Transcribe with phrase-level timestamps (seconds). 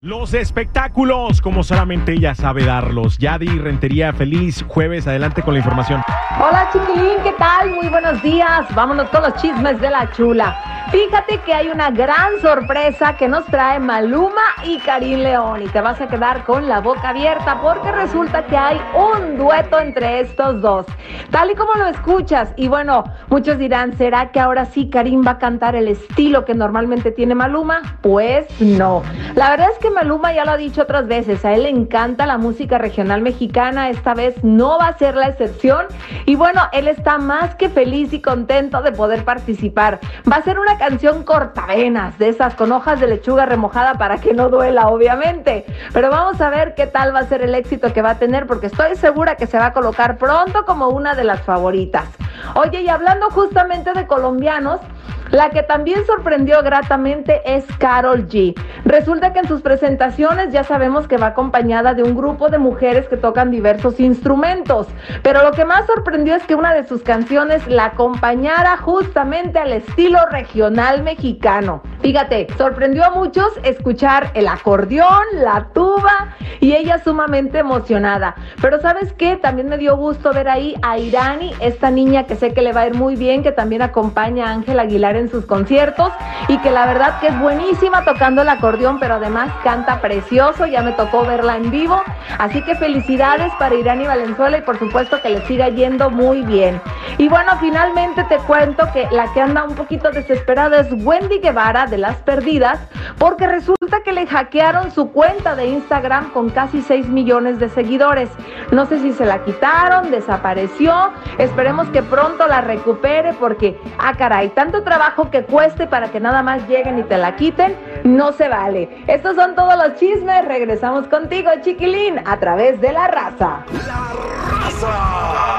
[0.00, 3.18] Los espectáculos, como solamente ella sabe darlos.
[3.18, 5.08] Yadi Rentería, feliz jueves.
[5.08, 6.02] Adelante con la información.
[6.38, 7.70] Hola chiquilín, ¿qué tal?
[7.70, 8.66] Muy buenos días.
[8.74, 10.56] Vámonos con los chismes de la chula.
[10.90, 15.82] Fíjate que hay una gran sorpresa que nos trae Maluma y Karim León y te
[15.82, 20.62] vas a quedar con la boca abierta porque resulta que hay un dueto entre estos
[20.62, 20.86] dos.
[21.30, 22.54] Tal y como lo escuchas.
[22.56, 26.54] Y bueno, muchos dirán, ¿será que ahora sí Karim va a cantar el estilo que
[26.54, 27.98] normalmente tiene Maluma?
[28.00, 29.02] Pues no.
[29.34, 32.24] La verdad es que Maluma ya lo ha dicho otras veces, a él le encanta
[32.24, 35.84] la música regional mexicana, esta vez no va a ser la excepción
[36.24, 40.00] y bueno, él está más que feliz y contento de poder participar.
[40.30, 44.32] Va a ser una canción cortavenas, de esas con hojas de lechuga remojada para que
[44.32, 45.66] no duela, obviamente.
[45.92, 48.46] Pero vamos a ver qué tal va a ser el éxito que va a tener
[48.46, 52.06] porque estoy segura que se va a colocar pronto como una de las favoritas.
[52.54, 54.80] Oye, y hablando justamente de colombianos,
[55.30, 58.54] la que también sorprendió gratamente es Carol G.
[58.88, 63.06] Resulta que en sus presentaciones ya sabemos que va acompañada de un grupo de mujeres
[63.06, 64.86] que tocan diversos instrumentos,
[65.22, 69.74] pero lo que más sorprendió es que una de sus canciones la acompañara justamente al
[69.74, 71.82] estilo regional mexicano.
[72.00, 78.34] Fíjate, sorprendió a muchos escuchar el acordeón, la tuba y ella sumamente emocionada.
[78.60, 82.52] Pero sabes qué, también me dio gusto ver ahí a Irani, esta niña que sé
[82.52, 85.46] que le va a ir muy bien, que también acompaña a Ángel Aguilar en sus
[85.46, 86.10] conciertos
[86.48, 90.82] y que la verdad que es buenísima tocando el acordeón, pero además canta precioso, ya
[90.82, 92.02] me tocó verla en vivo.
[92.38, 96.80] Así que felicidades para Irani Valenzuela y por supuesto que le siga yendo muy bien.
[97.18, 101.86] Y bueno, finalmente te cuento que la que anda un poquito desesperada es Wendy Guevara
[101.86, 102.78] de Las Perdidas,
[103.18, 103.46] porque
[104.04, 108.28] que le hackearon su cuenta de Instagram con casi 6 millones de seguidores.
[108.70, 111.10] No sé si se la quitaron, desapareció.
[111.38, 116.42] Esperemos que pronto la recupere porque, ah, caray, tanto trabajo que cueste para que nada
[116.42, 119.04] más lleguen y te la quiten, no se vale.
[119.06, 120.44] Estos son todos los chismes.
[120.44, 123.64] Regresamos contigo, chiquilín, a través de la raza.
[123.86, 124.12] La
[124.60, 125.57] raza.